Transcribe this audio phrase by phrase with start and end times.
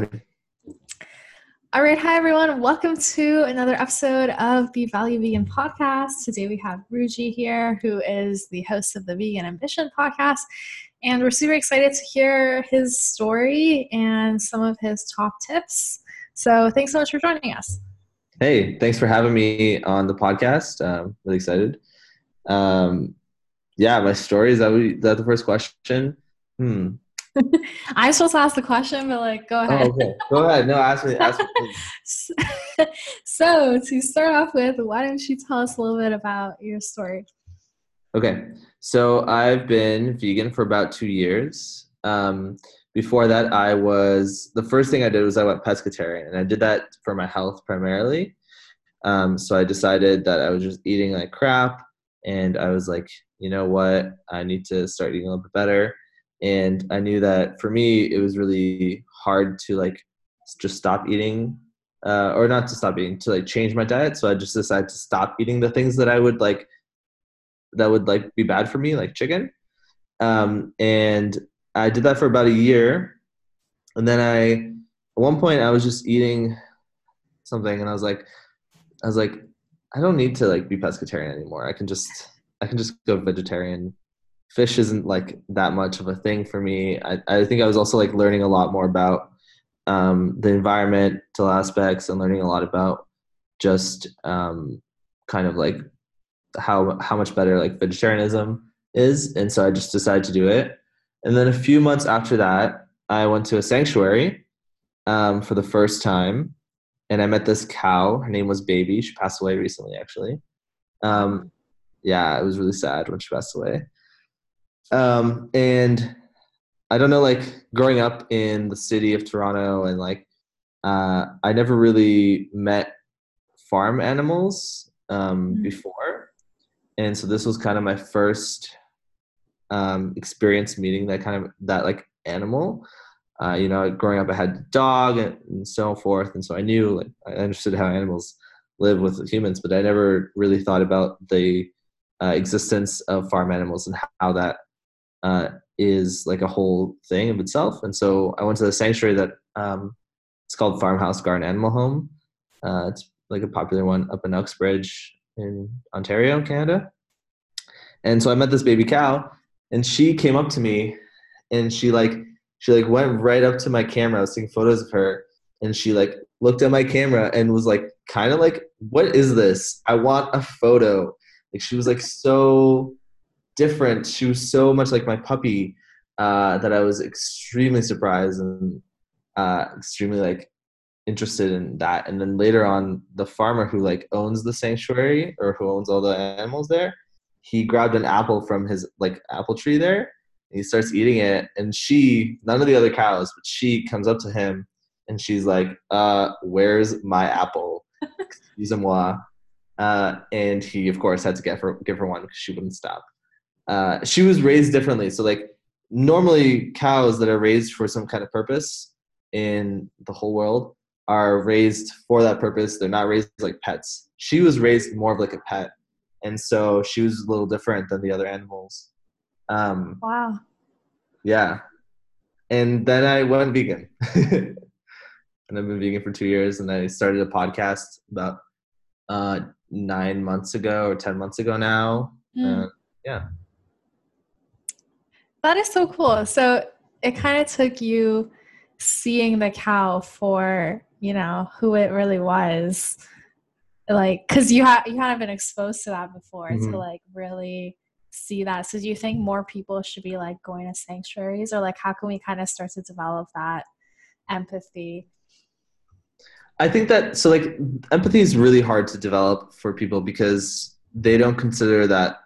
[0.00, 0.20] ready.
[1.72, 2.60] All right, hi everyone.
[2.60, 6.24] Welcome to another episode of the Value Vegan podcast.
[6.24, 10.40] Today we have Ruji here, who is the host of the Vegan Ambition podcast.
[11.02, 16.00] And we're super excited to hear his story and some of his top tips.
[16.34, 17.80] So thanks so much for joining us.
[18.38, 20.84] Hey, thanks for having me on the podcast.
[20.86, 21.80] Um, really excited.
[22.46, 23.14] Um,
[23.78, 26.18] yeah, my story is that, we, is that the first question?
[26.58, 26.96] Hmm.
[27.96, 29.86] I'm supposed to ask the question, but like, go ahead.
[29.86, 30.14] Oh, okay.
[30.30, 30.66] Go ahead.
[30.66, 31.16] No, ask me.
[31.16, 31.74] Ask me.
[33.24, 36.80] so, to start off with, why don't you tell us a little bit about your
[36.80, 37.26] story?
[38.14, 38.48] Okay.
[38.80, 41.90] So, I've been vegan for about two years.
[42.04, 42.56] Um,
[42.94, 46.44] before that, I was the first thing I did was I went pescatarian, and I
[46.44, 48.36] did that for my health primarily.
[49.04, 51.82] Um, so, I decided that I was just eating like crap,
[52.24, 54.12] and I was like, you know what?
[54.30, 55.94] I need to start eating a little bit better
[56.42, 60.04] and i knew that for me it was really hard to like
[60.60, 61.58] just stop eating
[62.04, 64.16] uh, or not to stop eating to like change my diet.
[64.16, 66.68] So i just decided to stop eating the things that i would like
[67.72, 69.50] that would like be bad for me like chicken.
[70.20, 71.36] Um, and
[71.74, 73.20] i did that for about a year.
[73.96, 74.72] And then i
[75.18, 76.56] at one point i was just eating
[77.44, 78.26] something and i was like
[79.02, 79.32] i was like
[79.94, 81.68] i don't need to like be pescatarian anymore.
[81.68, 82.28] I can just
[82.60, 83.94] i can just go vegetarian
[84.50, 87.00] fish isn't like that much of a thing for me.
[87.00, 89.32] I, I think I was also like learning a lot more about
[89.86, 93.06] um, the environmental aspects and learning a lot about
[93.60, 94.82] just um,
[95.28, 95.76] kind of like
[96.58, 100.78] how how much better like vegetarianism is, and so I just decided to do it.
[101.24, 104.46] And then a few months after that, I went to a sanctuary
[105.06, 106.54] um, for the first time,
[107.10, 108.18] and I met this cow.
[108.18, 109.00] Her name was Baby.
[109.00, 110.40] She passed away recently, actually.
[111.02, 111.50] Um,
[112.02, 113.86] yeah, it was really sad when she passed away.
[114.92, 116.16] Um, and
[116.90, 117.42] I don't know, like
[117.74, 120.26] growing up in the city of Toronto and like,
[120.84, 122.94] uh, I never really met
[123.70, 125.62] farm animals um, mm-hmm.
[125.62, 126.30] before.
[126.98, 128.76] And so this was kind of my first
[129.70, 132.86] um, experience meeting that kind of that like animal.
[133.42, 136.56] Uh, you know, growing up, I had a dog and, and, so forth, and so
[136.56, 138.34] I knew, like, I understood how animals
[138.78, 141.68] live with humans, but I never really thought about the
[142.22, 144.56] uh, existence of farm animals and how that
[145.22, 147.82] uh, is like a whole thing of itself.
[147.82, 149.94] And so I went to the sanctuary that um,
[150.46, 152.10] it's called Farmhouse Garden Animal Home.
[152.62, 156.90] Uh, it's like a popular one up in Uxbridge in Ontario, Canada.
[158.04, 159.30] And so I met this baby cow,
[159.70, 160.96] and she came up to me,
[161.50, 162.12] and she like
[162.58, 164.18] she like went right up to my camera.
[164.18, 165.24] I was taking photos of her,
[165.60, 169.34] and she like looked at my camera and was like kind of like, "What is
[169.34, 169.82] this?
[169.86, 171.16] I want a photo."
[171.52, 172.94] Like she was like so
[173.56, 174.06] different.
[174.06, 175.76] She was so much like my puppy
[176.18, 178.82] uh, that I was extremely surprised and
[179.36, 180.50] uh, extremely like
[181.06, 182.08] interested in that.
[182.08, 186.00] And then later on, the farmer who like owns the sanctuary or who owns all
[186.00, 186.94] the animals there,
[187.40, 190.12] he grabbed an apple from his like apple tree there.
[190.50, 194.06] And he starts eating it, and she, none of the other cows, but she comes
[194.06, 194.64] up to him
[195.08, 197.84] and she's like, uh, "Where's my apple?"
[198.20, 199.16] Excuse-moi.
[199.78, 202.74] Uh, and he, of course, had to get her give her one because she wouldn't
[202.74, 203.04] stop.
[203.68, 205.10] Uh, she was raised differently.
[205.10, 205.56] So like
[205.90, 208.92] normally cows that are raised for some kind of purpose
[209.32, 210.74] in the whole world
[211.08, 212.78] are raised for that purpose.
[212.78, 214.08] They're not raised like pets.
[214.16, 215.70] She was raised more of like a pet,
[216.24, 218.90] and so she was a little different than the other animals.
[219.48, 220.38] Um, wow.
[221.24, 221.60] Yeah,
[222.50, 224.56] and then I went vegan, and
[225.50, 226.60] I've been vegan for two years.
[226.60, 228.38] And I started a podcast about
[229.08, 229.40] uh,
[229.70, 232.14] nine months ago or ten months ago now.
[232.36, 232.64] Mm.
[232.64, 232.68] Uh,
[233.04, 233.26] yeah.
[235.46, 236.26] That is so cool.
[236.26, 236.66] So
[237.02, 238.32] it kind of took you
[238.78, 242.98] seeing the cow for, you know, who it really was.
[243.88, 246.72] Like, cause you have you hadn't been exposed to that before mm-hmm.
[246.72, 247.76] to like really
[248.10, 248.66] see that.
[248.66, 251.92] So do you think more people should be like going to sanctuaries or like how
[251.92, 253.66] can we kind of start to develop that
[254.28, 255.06] empathy?
[256.58, 257.56] I think that so like
[257.92, 262.16] empathy is really hard to develop for people because they don't consider that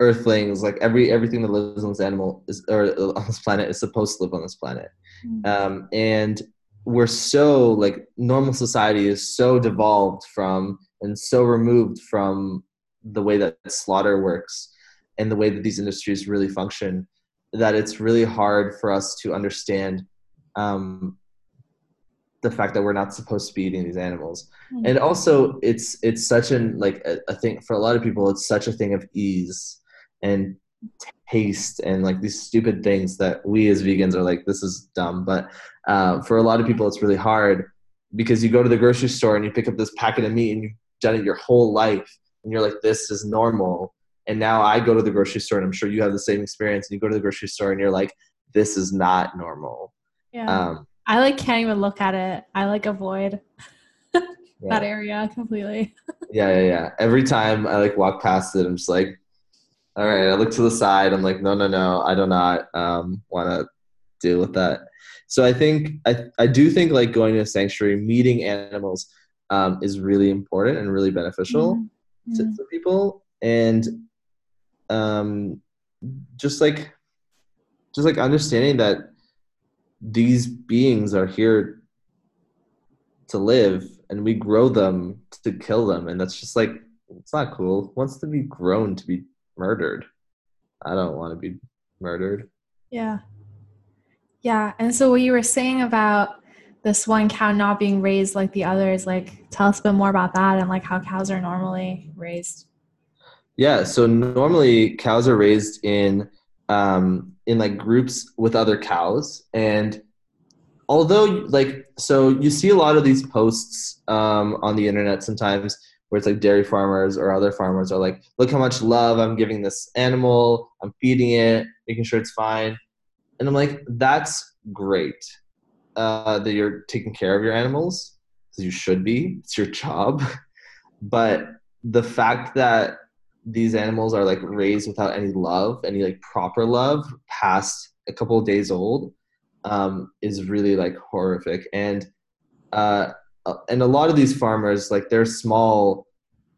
[0.00, 3.80] earthlings like every everything that lives on this animal is or on this planet is
[3.80, 4.90] supposed to live on this planet
[5.26, 5.46] mm-hmm.
[5.46, 6.42] um, and
[6.84, 12.62] we're so like normal society is so devolved from and so removed from
[13.02, 14.72] the way that slaughter works
[15.18, 17.06] and the way that these industries really function
[17.52, 20.04] that it's really hard for us to understand
[20.56, 21.16] um,
[22.42, 24.86] the fact that we're not supposed to be eating these animals mm-hmm.
[24.86, 28.28] and also it's it's such an like a, a thing for a lot of people
[28.28, 29.80] it's such a thing of ease
[30.22, 30.56] and
[31.30, 35.24] taste and like these stupid things that we as vegans are like this is dumb.
[35.24, 35.50] But
[35.88, 37.70] uh, for a lot of people it's really hard
[38.14, 40.52] because you go to the grocery store and you pick up this packet of meat
[40.52, 42.08] and you've done it your whole life
[42.44, 43.92] and you're like this is normal.
[44.28, 46.42] And now i go to the grocery store and i'm sure you have the same
[46.42, 48.12] experience and you go to the grocery store and you're like
[48.54, 49.92] this is not normal.
[50.32, 50.46] Yeah.
[50.46, 52.44] Um, i like can't even look at it.
[52.54, 53.40] I like avoid
[54.14, 54.20] yeah.
[54.62, 55.94] that area completely.
[56.32, 56.90] Yeah yeah yeah.
[56.98, 59.16] Every time i like walk past it i'm just like
[59.96, 61.12] all right i look to the side.
[61.12, 63.66] I'm like no no no i do not um, want to
[64.20, 64.80] deal with that.
[65.26, 69.08] So i think i i do think like going to a sanctuary meeting animals
[69.50, 72.34] um, is really important and really beneficial mm-hmm.
[72.34, 73.24] to, to, people.
[73.42, 73.86] And
[74.90, 75.60] um,
[76.36, 76.92] just like
[77.94, 79.10] just like understanding that
[80.00, 81.82] these beings are here
[83.28, 86.08] to live and we grow them to kill them.
[86.08, 86.70] And that's just like
[87.16, 87.92] it's not cool.
[87.96, 89.24] Wants to be grown to be
[89.56, 90.06] murdered.
[90.84, 91.58] I don't want to be
[92.00, 92.50] murdered.
[92.90, 93.18] Yeah.
[94.42, 96.36] Yeah and so what you were saying about
[96.82, 100.10] this one cow not being raised like the others like tell us a bit more
[100.10, 102.66] about that and like how cows are normally raised.
[103.56, 106.28] Yeah so normally cows are raised in
[106.68, 110.02] um in like groups with other cows and
[110.88, 115.76] although like so you see a lot of these posts um on the internet sometimes
[116.08, 119.36] where it's like dairy farmers or other farmers are like look how much love i'm
[119.36, 120.70] giving this animal.
[120.82, 122.76] I'm feeding it making sure it's fine.
[123.38, 125.24] And i'm like that's great
[125.96, 128.16] uh, that you're taking care of your animals
[128.58, 129.38] you should be.
[129.40, 130.22] It's your job.
[131.02, 131.48] But
[131.84, 132.96] the fact that
[133.44, 138.40] these animals are like raised without any love any like proper love past a couple
[138.40, 139.12] days old
[139.64, 141.68] um, is really like horrific.
[141.74, 142.06] And
[142.72, 143.12] uh
[143.68, 146.06] and a lot of these farmers like they're small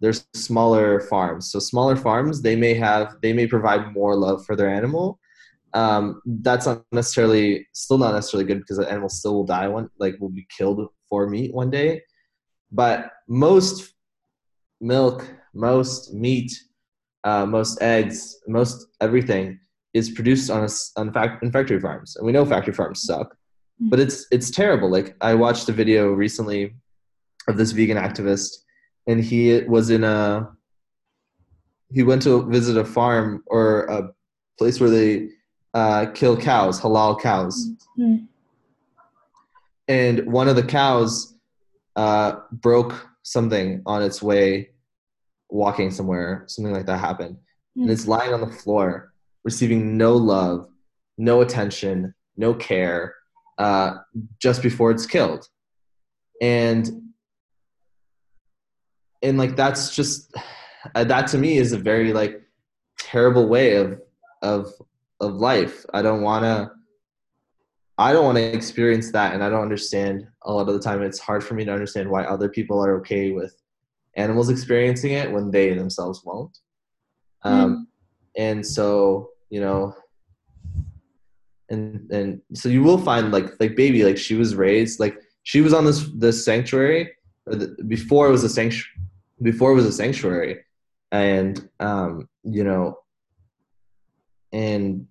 [0.01, 1.51] they're smaller farms.
[1.51, 5.19] So smaller farms they may have they may provide more love for their animal.
[5.75, 9.91] Um, that's not necessarily still not necessarily good because the animal still will die one
[9.99, 12.03] like will be killed for meat one day.
[12.71, 13.95] But most
[14.81, 16.53] milk most meat
[17.25, 19.59] uh, most eggs most everything
[19.95, 20.69] is produced on a,
[21.01, 22.17] on fact in factory farms.
[22.17, 23.35] And we know factory farms suck.
[23.81, 26.75] But it's it's terrible like i watched a video recently
[27.47, 28.59] of this vegan activist
[29.07, 30.49] and he was in a
[31.91, 34.11] he went to visit a farm or a
[34.59, 35.29] place where they
[35.75, 37.71] uh, kill cows, halal cows.
[37.99, 38.25] Mm-hmm.
[39.89, 41.35] And one of the cows
[41.97, 44.71] uh, broke something on its way
[45.51, 46.45] walking somewhere.
[46.47, 47.37] Something like that happened.
[47.37, 47.83] Mm-hmm.
[47.83, 49.15] And it's lying on the floor,
[49.45, 50.69] receiving no love,
[51.17, 53.15] no attention, no care,
[53.59, 53.99] uh,
[54.41, 55.49] just before it's killed.
[56.41, 56.89] And
[59.23, 60.33] and like that's just
[60.95, 62.41] uh, that to me is a very like
[62.99, 64.01] terrible way of
[64.43, 64.73] of
[65.21, 65.85] of life.
[65.93, 66.71] I don't want to
[67.99, 71.03] I don't want to experience that and I don't understand a lot of the time
[71.03, 73.57] it's hard for me to understand why other people are okay with
[74.17, 76.57] animals experiencing it when they themselves won't.
[77.43, 77.89] Um,
[78.37, 78.41] mm.
[78.41, 79.95] and so, you know,
[81.71, 85.61] and and so you will find like like baby like she was raised like she
[85.61, 87.11] was on this this sanctuary
[87.47, 88.89] the, before it was a sanctuary
[89.43, 90.65] before it was a sanctuary.
[91.11, 92.99] And um you know
[94.53, 95.07] and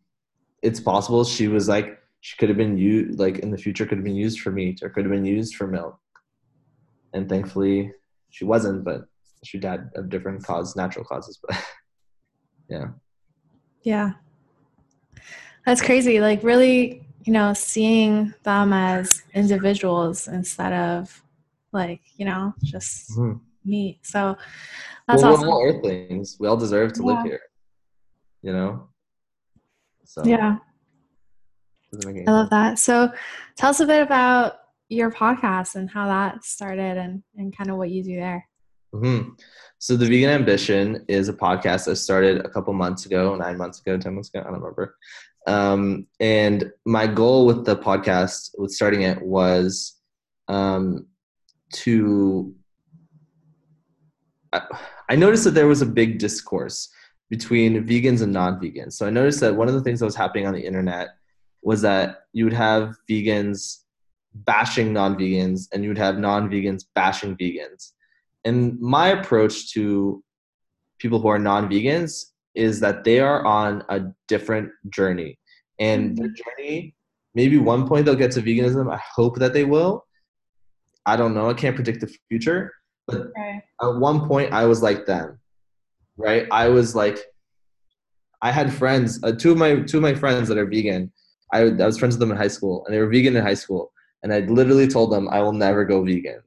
[0.62, 3.98] it's possible she was like she could have been used like in the future could
[3.98, 5.98] have been used for meat or could have been used for milk.
[7.14, 7.92] And thankfully
[8.30, 9.06] she wasn't but
[9.44, 11.58] she died of different cause natural causes but
[12.70, 12.88] yeah.
[13.82, 14.12] Yeah
[15.68, 21.22] that's crazy like really you know seeing them as individuals instead of
[21.72, 23.38] like you know just mm-hmm.
[23.64, 24.36] meat so
[25.08, 25.48] that's well, awesome.
[25.48, 27.08] we're all earthlings we all deserve to yeah.
[27.08, 27.42] live here
[28.42, 28.88] you know
[30.18, 30.58] so yeah,
[31.94, 32.80] I love that.
[32.80, 33.12] So
[33.56, 34.56] tell us a bit about
[34.90, 38.48] your podcast and how that started and, and kind of what you do there.
[38.96, 39.32] Mm-hmm.
[39.80, 43.80] So the Vegan Ambition is a podcast I started a couple months ago, nine months
[43.80, 44.96] ago, ten months ago, I don't remember.
[45.48, 49.96] Um, and my goal with the podcast, with starting it, was
[50.48, 51.08] um,
[51.74, 52.54] to.
[54.54, 54.62] I,
[55.10, 56.90] I noticed that there was a big discourse
[57.30, 58.94] between vegans and non-vegans.
[58.94, 61.10] So I noticed that one of the things that was happening on the internet
[61.62, 63.80] was that you would have vegans
[64.34, 67.92] bashing non-vegans and you would have non-vegans bashing vegans.
[68.46, 70.24] And my approach to
[71.00, 72.28] people who are non-vegans
[72.58, 75.40] is that they are on a different journey.
[75.80, 76.16] And mm-hmm.
[76.16, 76.96] their journey,
[77.36, 78.92] maybe one point they'll get to veganism.
[78.92, 80.06] I hope that they will.
[81.06, 81.50] I don't know.
[81.50, 82.74] I can't predict the future.
[83.08, 83.62] But okay.
[83.82, 85.40] at one point I was like them
[86.18, 86.48] right?
[86.52, 87.20] I was like,
[88.42, 91.12] I had friends, uh, two of my two of my friends that are vegan.
[91.54, 93.54] I, I was friends with them in high school, and they were vegan in high
[93.54, 93.92] school.
[94.24, 96.42] And I literally told them I will never go vegan.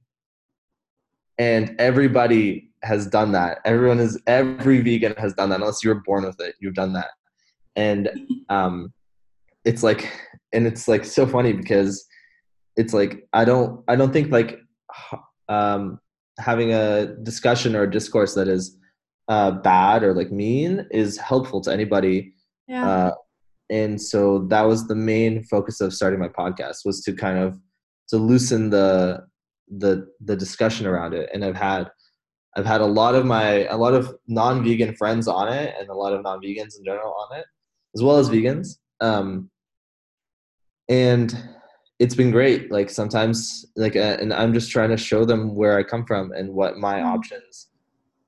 [1.41, 3.61] And everybody has done that.
[3.65, 6.55] Everyone is every vegan has done that, unless you were born with it.
[6.61, 7.09] You've done that,
[7.77, 8.11] and
[8.51, 8.93] um,
[9.65, 10.07] it's like,
[10.53, 12.05] and it's like so funny because
[12.77, 14.59] it's like I don't I don't think like
[15.49, 15.99] um,
[16.39, 18.77] having a discussion or a discourse that is
[19.29, 22.35] uh, bad or like mean is helpful to anybody.
[22.69, 22.89] Yeah.
[22.89, 23.15] Uh,
[23.71, 27.59] and so that was the main focus of starting my podcast was to kind of
[28.09, 29.25] to loosen the
[29.79, 31.31] the the discussion around it.
[31.33, 31.91] And I've had
[32.57, 35.95] I've had a lot of my a lot of non-vegan friends on it and a
[35.95, 37.47] lot of non-vegans in general on it,
[37.95, 38.79] as well as vegans.
[39.01, 39.51] Um,
[40.89, 41.35] and
[42.01, 42.73] it's been great.
[42.73, 46.33] Like sometimes, like, uh, and I'm just trying to show them where I come from
[46.33, 47.15] and what my Mm-hmm.
[47.15, 47.69] options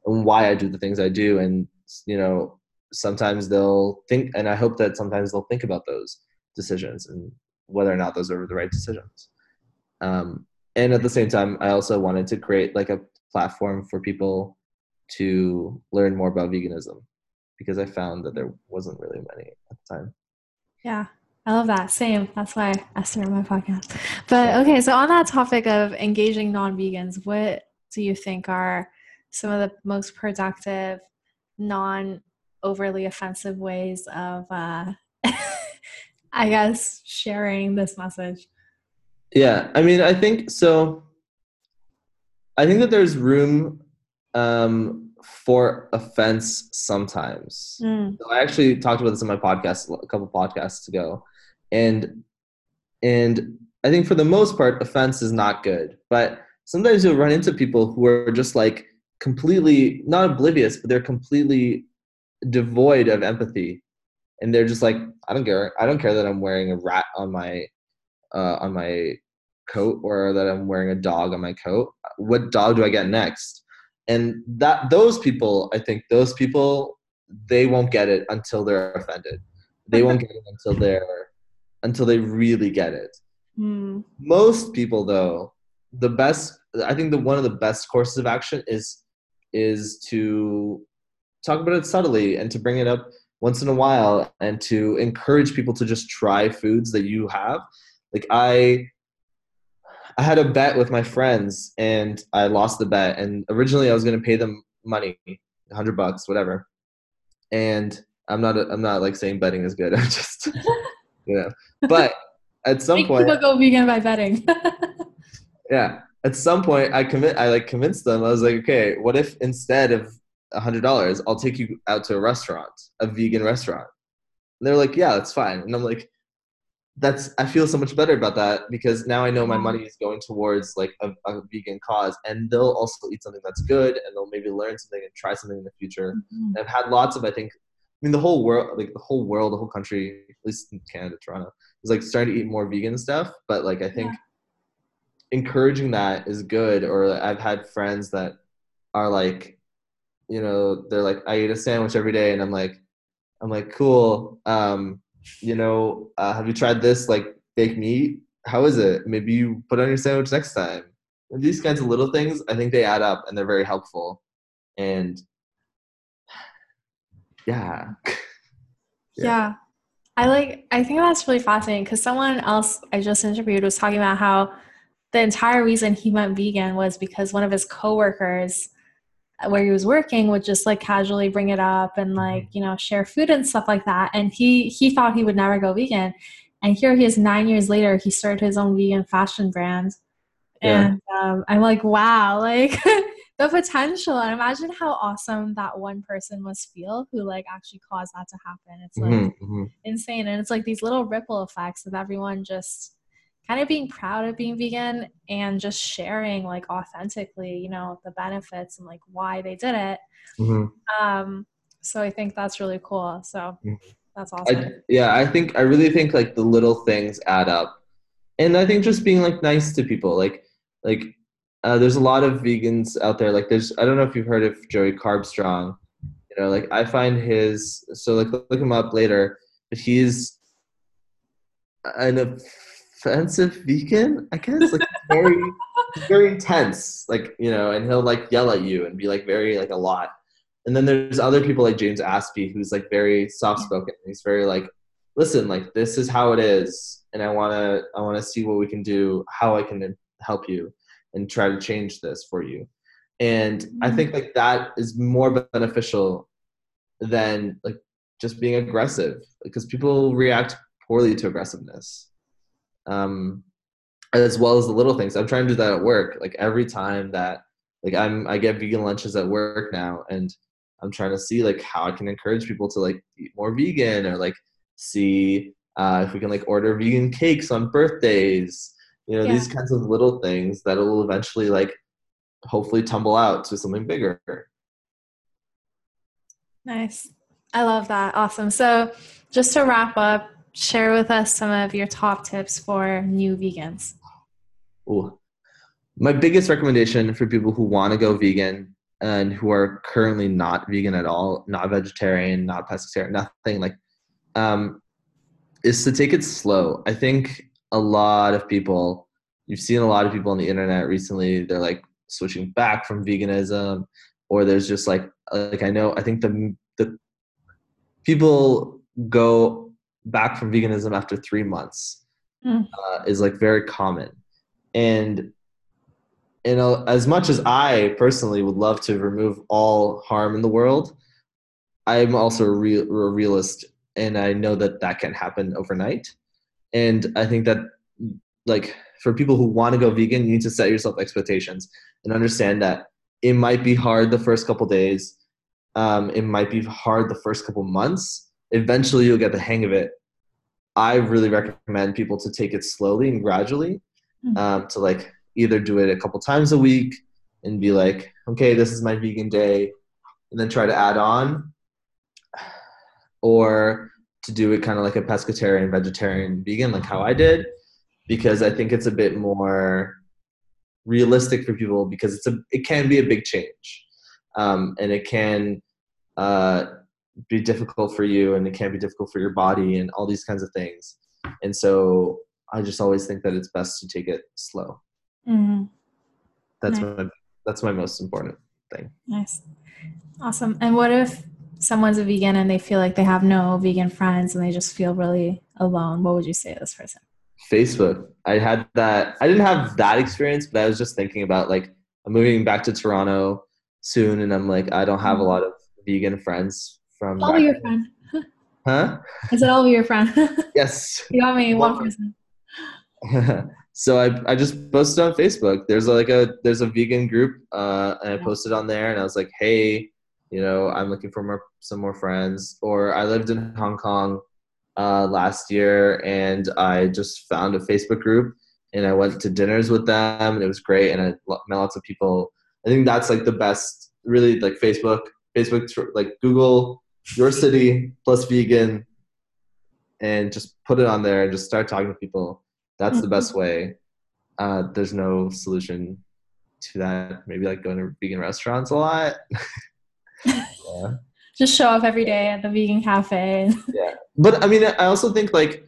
[0.06, 1.38] and why I do the things I do.
[1.38, 1.66] And
[2.06, 2.60] you know,
[2.92, 6.20] sometimes they'll think, and I hope that sometimes they'll think about those
[6.54, 7.32] decisions and
[7.66, 9.30] whether or not those are the right decisions.
[10.00, 13.00] Um, and at the same time, I also wanted to create like a
[13.30, 14.56] platform for people
[15.16, 17.02] to learn more about veganism
[17.58, 20.14] because I found that there wasn't really many at the time.
[20.84, 21.06] Yeah,
[21.46, 21.90] I love that.
[21.90, 22.28] Same.
[22.34, 23.96] That's why I started my podcast.
[24.28, 28.90] But okay, so on that topic of engaging non vegans, what do you think are
[29.30, 31.00] some of the most productive,
[31.58, 32.22] non
[32.62, 34.92] overly offensive ways of, uh,
[36.32, 38.46] I guess, sharing this message?
[39.34, 41.02] Yeah, I mean, I think so.
[42.56, 43.80] I think that there's room
[44.34, 47.80] um, for offense sometimes.
[47.82, 51.24] Mm, So I actually talked about this in my podcast a couple podcasts ago,
[51.70, 52.22] and
[53.02, 55.96] and I think for the most part, offense is not good.
[56.10, 58.86] But sometimes you'll run into people who are just like
[59.20, 61.86] completely not oblivious, but they're completely
[62.50, 63.82] devoid of empathy,
[64.40, 64.96] and they're just like,
[65.28, 65.72] I don't care.
[65.80, 67.66] I don't care that I'm wearing a rat on my
[68.34, 69.14] uh, on my
[69.68, 71.92] coat or that I'm wearing a dog on my coat.
[72.18, 73.64] What dog do I get next?
[74.08, 76.98] And that those people, I think those people,
[77.48, 79.40] they won't get it until they're offended.
[79.88, 81.30] They won't get it until they're
[81.82, 83.16] until they really get it.
[83.58, 85.52] mm, Most people, though,
[85.92, 89.04] the best I think the one of the best courses of action is
[89.52, 90.80] is to
[91.44, 93.08] talk about it subtly and to bring it up
[93.40, 97.60] once in a while and to encourage people to just try foods that you have
[98.14, 98.86] like i
[100.18, 103.18] i had a bet with my friends and i lost the bet.
[103.18, 106.66] And originally i was going to pay them money 100 bucks whatever.
[107.50, 109.94] And i'm not i'm not like saying betting is good.
[109.98, 110.46] I'm just
[111.26, 111.50] you know.
[111.88, 112.14] But
[112.66, 114.46] at some Make point people go vegan by betting.
[115.70, 116.00] yeah.
[116.24, 118.24] At some point i commit i like convinced them.
[118.24, 120.12] I was like okay what if instead of
[120.52, 123.86] a hundred dollars i'll take you out to a restaurant a vegan restaurant?
[124.60, 125.60] And they're like yeah that's fine.
[125.60, 126.08] And i'm like
[126.98, 129.96] that's i feel so much better about that because now i know my money is
[130.00, 134.14] going towards like a, a vegan cause and they'll also eat something that's good and
[134.14, 136.14] they'll maybe learn something and try something in the future.
[136.34, 136.58] Mhm.
[136.58, 137.58] I've had lots of I think I
[138.02, 141.16] mean the whole world like the whole world the whole country at least in Canada
[141.24, 141.50] Toronto
[141.82, 144.12] is like starting to eat more vegan stuff but like I think
[145.30, 148.34] encouraging that is good or I've had friends that
[148.92, 149.58] are like
[150.28, 152.74] you know they're like I eat a sandwich every day and I'm like
[153.40, 155.00] I'm like cool um
[155.40, 158.20] you know uh, have you tried this like fake meat?
[158.46, 159.06] How is it?
[159.06, 160.84] Maybe you put on your sandwich next time.
[161.30, 164.22] And these kinds of little things I think they add up and they're very helpful.
[164.76, 165.20] And
[167.46, 167.90] yeah.
[169.14, 169.24] Yeah.
[169.24, 169.54] Yeah.
[170.16, 173.98] I like I think that's really fascinating because someone else I just interviewed was talking
[173.98, 174.52] about how
[175.12, 178.70] the entire reason he went vegan was because one of his coworkers
[179.48, 182.76] where he was working would just like casually bring it up and like, you know,
[182.76, 184.10] share food and stuff like that.
[184.14, 186.14] And he he thought he would never go vegan.
[186.62, 189.92] And here he is nine years later, he started his own vegan fashion brand.
[190.62, 190.90] Yeah.
[190.90, 192.80] And um, I'm like, wow, like
[193.38, 194.18] the potential.
[194.18, 198.38] And imagine how awesome that one person must feel who like actually caused that to
[198.46, 198.82] happen.
[198.84, 199.70] It's like Mhm, mhm.
[199.84, 200.28] insane.
[200.28, 202.94] And it's like these little ripple effects of everyone just
[203.48, 208.10] kind of being proud of being vegan and just sharing like authentically, you know, the
[208.12, 209.98] benefits and like why they did it.
[210.38, 210.70] Mhm.
[211.00, 211.46] Um,
[211.80, 213.20] so I think that's really cool.
[213.24, 213.78] So Mhm.
[214.16, 214.56] that's awesome.
[214.56, 217.82] I, yeah, I think I really think like the little things add up,
[218.38, 220.44] and I think just being like nice to people, like
[220.84, 221.02] like
[221.64, 223.32] uh, there's a lot of vegans out there.
[223.32, 225.76] Like there's I don't know if you've heard of Joey Carbstrong.
[226.02, 229.38] You know, like I find his so like look him up later,
[229.70, 230.38] but he's
[231.96, 232.38] an
[233.04, 234.72] offensive vegan, I guess.
[234.72, 235.36] Like very
[236.08, 239.58] very intense, like you know, and he'll like yell at you and be like very
[239.58, 240.10] like a lot.
[240.66, 243.94] and then there's other people like James Aspey who's like very soft spoken.
[244.06, 244.64] He's very like,
[245.16, 248.66] listen, like this is how it is, and I wanna I wanna see what we
[248.66, 250.72] can do, how I can help you,
[251.14, 252.68] and try to change this for you.
[253.20, 254.20] And I think mm-hmm.
[254.20, 256.28] like that is more beneficial
[257.00, 257.76] than like
[258.20, 260.56] just being aggressive because people react
[260.86, 262.11] poorly to aggressiveness.
[262.86, 263.44] Um,
[264.12, 265.16] as well as the little things.
[265.16, 266.18] I'm trying to do that at work.
[266.20, 267.42] Like every time that
[267.82, 270.34] like I'm I get vegan lunches at work now and
[270.82, 274.06] I'm trying to see like how I can encourage people to like eat more vegan
[274.06, 274.34] or like
[274.76, 278.74] see uh, if we can like order vegan cakes on birthdays.
[279.06, 279.32] You know, yeah.
[279.32, 281.74] these kinds of little things that will eventually like
[282.44, 284.20] hopefully tumble out to something bigger.
[286.64, 287.08] Nice.
[287.52, 288.14] I love that.
[288.14, 288.50] Awesome.
[288.50, 288.92] So,
[289.30, 293.94] just to wrap up, share with us some of your top tips for new vegans.
[294.88, 295.18] Ooh.
[295.98, 300.70] My biggest recommendation for people who want to go vegan and who are currently not
[300.70, 303.76] vegan at all, not vegetarian, not pescatarian, nothing like,
[304.34, 304.80] um,
[305.64, 306.82] is to take it slow.
[306.86, 307.42] I think
[307.72, 309.08] a lot of people,
[309.46, 313.04] you've seen a lot of people on the internet recently, they're like switching back from
[313.04, 313.84] veganism,
[314.28, 316.98] or there's just like, like I know, I think the the
[318.04, 319.71] people go
[320.04, 322.04] back from veganism after three months
[322.44, 322.66] mm.
[322.66, 324.10] uh, is like very common
[324.74, 325.32] and
[326.44, 330.48] you know as much as i personally would love to remove all harm in the
[330.48, 330.96] world
[331.86, 333.64] i'm also a, real, a realist
[333.96, 336.14] and i know that that can happen overnight
[336.72, 337.58] and i think that
[338.46, 341.70] like for people who want to go vegan you need to set yourself expectations
[342.04, 342.86] and understand that
[343.22, 345.16] it might be hard the first couple days
[345.74, 349.72] um, it might be hard the first couple months eventually you'll get the hang of
[349.72, 349.90] it
[350.76, 353.80] i really recommend people to take it slowly and gradually
[354.24, 354.36] mm-hmm.
[354.36, 356.94] um, to like either do it a couple times a week
[357.42, 359.72] and be like okay this is my vegan day
[360.30, 361.52] and then try to add on
[363.22, 363.90] or
[364.22, 367.46] to do it kind of like a pescatarian vegetarian vegan like how i did
[368.06, 369.96] because i think it's a bit more
[370.84, 373.86] realistic for people because it's a it can be a big change
[374.36, 375.60] um, and it can
[376.16, 376.64] uh,
[377.28, 380.24] be difficult for you and it can be difficult for your body and all these
[380.24, 380.98] kinds of things.
[381.42, 382.18] And so
[382.54, 384.80] i just always think that it's best to take it slow.
[385.28, 385.64] Mm-hmm.
[386.60, 386.98] that's nice.
[386.98, 387.08] my
[387.46, 388.36] that's my most important
[388.74, 388.90] thing.
[389.06, 389.42] Nice.
[390.20, 390.58] Awesome.
[390.60, 391.22] And what if
[391.58, 394.74] someone's a vegan and they feel like they have no vegan friends and they just
[394.74, 396.02] feel really alone?
[396.02, 397.02] What would you say to this person?
[397.50, 398.08] Facebook.
[398.24, 401.74] I had that i didn't have that experience but i was just thinking about like
[402.06, 403.42] i'm moving back to toronto
[403.82, 405.28] soon, and I'm like, I don't have a mm-hmm.
[405.28, 405.52] lot of
[405.86, 407.22] vegan friends from.
[407.24, 407.88] I'll be your friend.
[408.64, 408.98] Huh?
[409.32, 410.08] I said I'll be your friend.
[410.54, 411.02] yes.
[411.10, 412.14] You got me one person.
[413.72, 415.64] so I I just posted on Facebook.
[415.66, 419.02] There's like a there's a vegan group, uh, and I posted on there, and I
[419.02, 419.90] was like, hey,
[420.30, 422.58] you know, I'm looking for more some more friends.
[422.62, 424.20] Or I lived in Hong Kong
[424.76, 428.32] uh, last year, and I just found a Facebook group,
[428.74, 431.14] and I went to dinners with them, and it was great, and I
[431.48, 432.32] met lots of people
[432.64, 435.00] I think that's like the best, really like Facebook,
[435.36, 436.82] Facebook, like Google
[437.16, 438.86] your city plus vegan
[440.00, 442.42] and just put it on there and just start talking to people.
[442.78, 443.02] That's mm-hmm.
[443.02, 443.76] the best way.
[444.38, 445.98] Uh, there's no solution
[446.60, 447.26] to that.
[447.26, 449.16] Maybe like going to vegan restaurants a lot.
[450.24, 450.94] yeah.
[451.38, 453.50] Just show up every day at the vegan cafe.
[453.74, 453.94] yeah.
[454.16, 455.64] But I mean, I also think like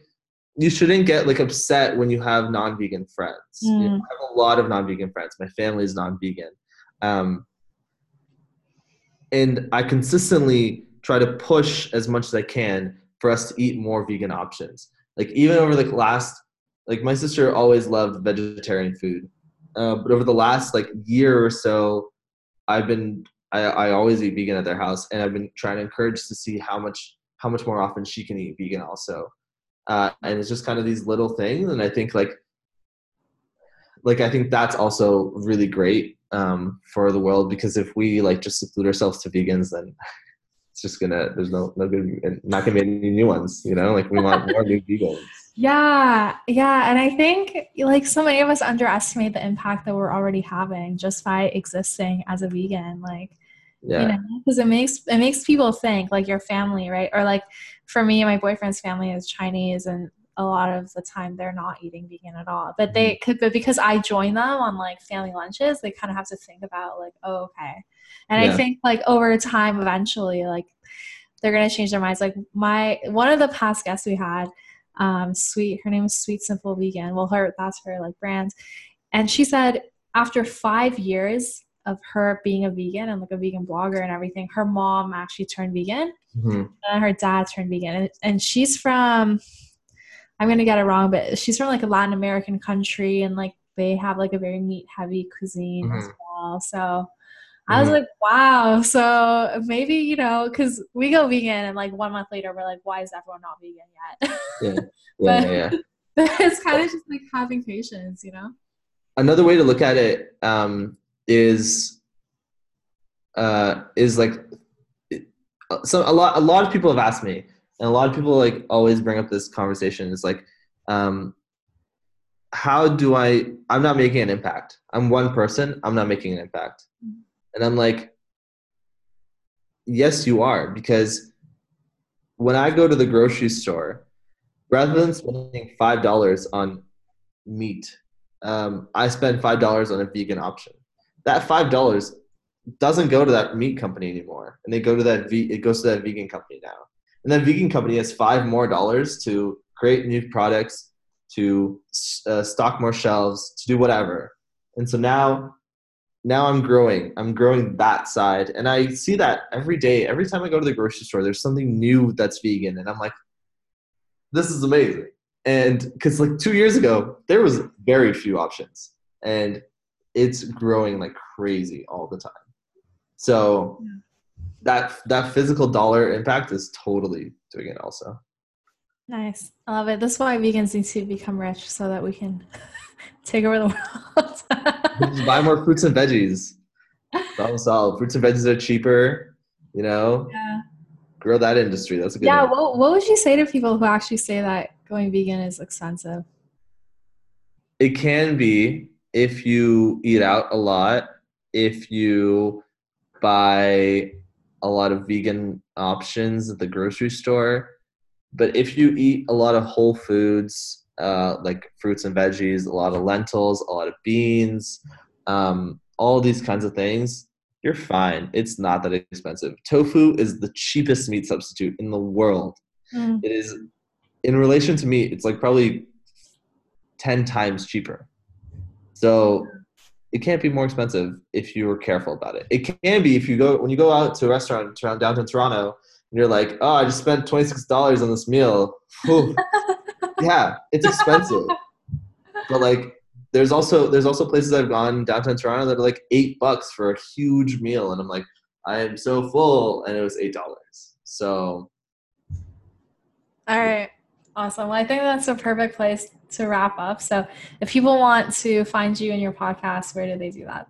[0.57, 3.37] you shouldn't get like upset when you have non-vegan friends.
[3.63, 3.81] Mm.
[3.81, 5.35] You know, I have a lot of non-vegan friends.
[5.39, 6.51] My family is non-vegan.
[7.01, 7.45] Um,
[9.31, 13.77] and I consistently try to push as much as I can for us to eat
[13.77, 14.89] more vegan options.
[15.17, 16.35] Like even over the last,
[16.87, 19.29] like my sister always loved vegetarian food,
[19.75, 22.09] uh, but over the last like year or so,
[22.67, 25.83] I've been I, I always eat vegan at their house, and I've been trying to
[25.83, 29.29] encourage to see how much how much more often she can eat vegan also.
[29.87, 32.31] Uh, and it's just kind of these little things, and I think like
[34.03, 38.41] like I think that's also really great um, for the world because if we like
[38.41, 39.95] just seclude ourselves to vegans, then
[40.75, 43.61] it's just gonna there's no no good not gonna be any new ones.
[43.63, 45.25] You know, like we want more new vegans.
[45.55, 50.11] Yeah, yeah, and I think like so many of us underestimate the impact that we're
[50.11, 52.99] already having just by existing as a vegan.
[52.99, 53.31] Like,
[53.81, 54.01] yeah.
[54.01, 57.09] you know, because it makes it makes people think like your family, right?
[57.13, 57.43] Or like
[57.85, 61.81] for me, my boyfriend's family is Chinese, and a lot of the time they're not
[61.81, 62.73] eating vegan at all.
[62.77, 63.23] But they mm-hmm.
[63.31, 66.35] could, but because I join them on like family lunches, they kind of have to
[66.35, 67.85] think about like, oh, okay.
[68.29, 68.53] And yeah.
[68.53, 70.65] I think like over time, eventually, like
[71.41, 72.21] they're gonna change their minds.
[72.21, 74.45] Like my one of the past guests we had,
[74.97, 77.15] um, sweet, her name is Sweet Simple Vegan.
[77.15, 78.51] Well, her that's her like brand,
[79.13, 79.83] and she said
[80.15, 84.47] after five years of her being a vegan and like a vegan blogger and everything,
[84.55, 87.95] her mom actually turned vegan hmm and her dad turned vegan.
[87.95, 89.39] And, and she's from,
[90.39, 93.35] I'm going to get it wrong, but she's from like a Latin American country and
[93.35, 96.13] like they have like a very meat heavy cuisine as Mhm.
[96.19, 96.59] well.
[96.59, 97.07] So
[97.67, 97.93] I was Mhm.
[97.93, 98.81] like, wow.
[98.81, 102.79] So maybe, you know, because we go vegan and like one month later, we're like,
[102.83, 103.87] why is everyone not vegan
[104.21, 104.39] yet?
[104.61, 104.73] Yeah,
[105.19, 105.71] But- yeah, yeah.
[106.39, 108.51] it's kind of just like having patience, you know?
[109.17, 110.97] Another way to look at it um,
[111.27, 111.99] is
[113.35, 114.33] uh, is like
[115.83, 117.39] so a lot a lot of people have asked me,
[117.79, 120.11] and a lot of people like always bring up this conversation.
[120.13, 120.45] It's like,
[120.87, 121.33] um,
[122.53, 123.47] how do I?
[123.69, 124.77] I'm not making an impact.
[124.93, 125.79] I'm one person.
[125.83, 127.21] I'm not making an impact, Mhm.
[127.55, 128.13] And I'm like,
[129.85, 131.31] yes, you are because
[132.35, 134.05] when I go to the grocery store,
[134.69, 136.83] rather than spending five dollars on
[137.45, 137.97] meat,
[138.41, 140.73] um, I spend five dollars on a vegan option.
[141.23, 142.13] That five dollars
[142.79, 145.89] doesn't go to that meat company anymore, and they go to that it goes to
[145.89, 146.77] that vegan company now,
[147.23, 150.91] and that vegan company has five more dollars to create new products,
[151.35, 151.81] to
[152.27, 154.31] uh, stock more shelves, to do whatever,
[154.75, 155.55] and so now.
[156.25, 157.13] Now I'm growing.
[157.15, 160.07] I'm growing that side, and I see that every day.
[160.07, 162.99] Every time I go to the grocery store, there's something new that's vegan, and I'm
[162.99, 163.13] like,
[164.33, 165.07] "This is amazing."
[165.45, 168.91] and because like two years ago there was very few options
[169.23, 169.61] and
[170.13, 172.31] it's growing like crazy all the time
[173.15, 173.81] so
[174.63, 178.19] that that physical dollar impact is totally doing it also
[179.07, 179.51] Nice.
[179.67, 179.99] I love it.
[179.99, 182.43] This is why vegans need to become rich so that we can
[183.23, 183.75] take over the
[184.15, 185.25] world.
[185.25, 186.55] Buy more fruits and veggies
[187.35, 189.35] problem solved fruits and veggies are cheaper
[189.73, 190.61] you know yeah.
[191.19, 192.43] grow that industry that's a good Yeah.
[192.43, 192.51] one.
[192.51, 196.23] What, what would you say to people who actually say that going vegan is expensive?
[197.79, 201.09] it can be if you eat out a lot
[201.53, 202.63] if you
[203.21, 204.11] buy
[204.61, 207.69] a lot of vegan options at the grocery store
[208.35, 212.69] but if you eat a lot of whole foods uh, like fruits and veggies a
[212.69, 214.81] lot of lentils a lot of beans
[215.27, 217.27] um, all these kinds of things
[217.65, 218.29] you're fine.
[218.31, 219.55] It's not that expensive.
[219.67, 222.59] Tofu is the cheapest meat substitute in the world.
[222.93, 223.19] Mm.
[223.23, 223.57] it is
[224.23, 225.87] in relation to meat it's like probably
[226.99, 228.07] 10 times cheaper.
[228.93, 229.47] So
[230.11, 232.45] it can't be more expensive if you're careful about it.
[232.51, 235.25] It can be if you go when you go out to a restaurant around downtown
[235.25, 235.75] toronto
[236.11, 238.73] and you're like oh i just spent $26 on this meal
[240.21, 241.45] yeah it's expensive
[242.49, 242.93] but like
[243.31, 246.91] there's also there's also places i've gone downtown toronto that are like eight bucks for
[246.91, 248.25] a huge meal and i'm like
[248.65, 251.69] i am so full and it was eight dollars so
[253.47, 253.89] All right.
[254.35, 254.67] Awesome.
[254.67, 257.01] Well, I think that's a perfect place to wrap up.
[257.01, 257.25] So,
[257.61, 260.67] if people want to find you and your podcast, where do they do that?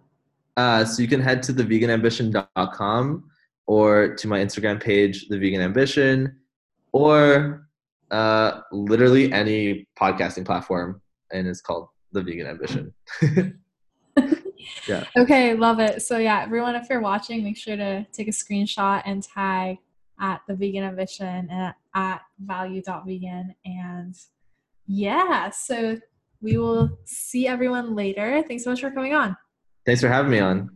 [0.56, 3.32] Uh, so you can head to theveganambition.com
[3.68, 6.36] or to my Instagram page, The Vegan Ambition,
[6.92, 7.68] or
[8.12, 11.02] uh, literally any podcasting platform,
[11.32, 12.94] and it's called The Vegan Ambition.
[14.88, 15.06] Yeah.
[15.18, 16.02] Okay, love it.
[16.02, 19.78] So yeah, everyone, if you're watching, make sure to take a screenshot and tag
[20.20, 23.56] at the vegan ambition and at value.vegan.
[23.66, 24.16] And
[24.88, 25.98] yeah, so
[26.42, 28.44] we will see everyone later.
[28.48, 29.36] Thanks so much for coming on.
[29.86, 30.70] Thanks for having me on.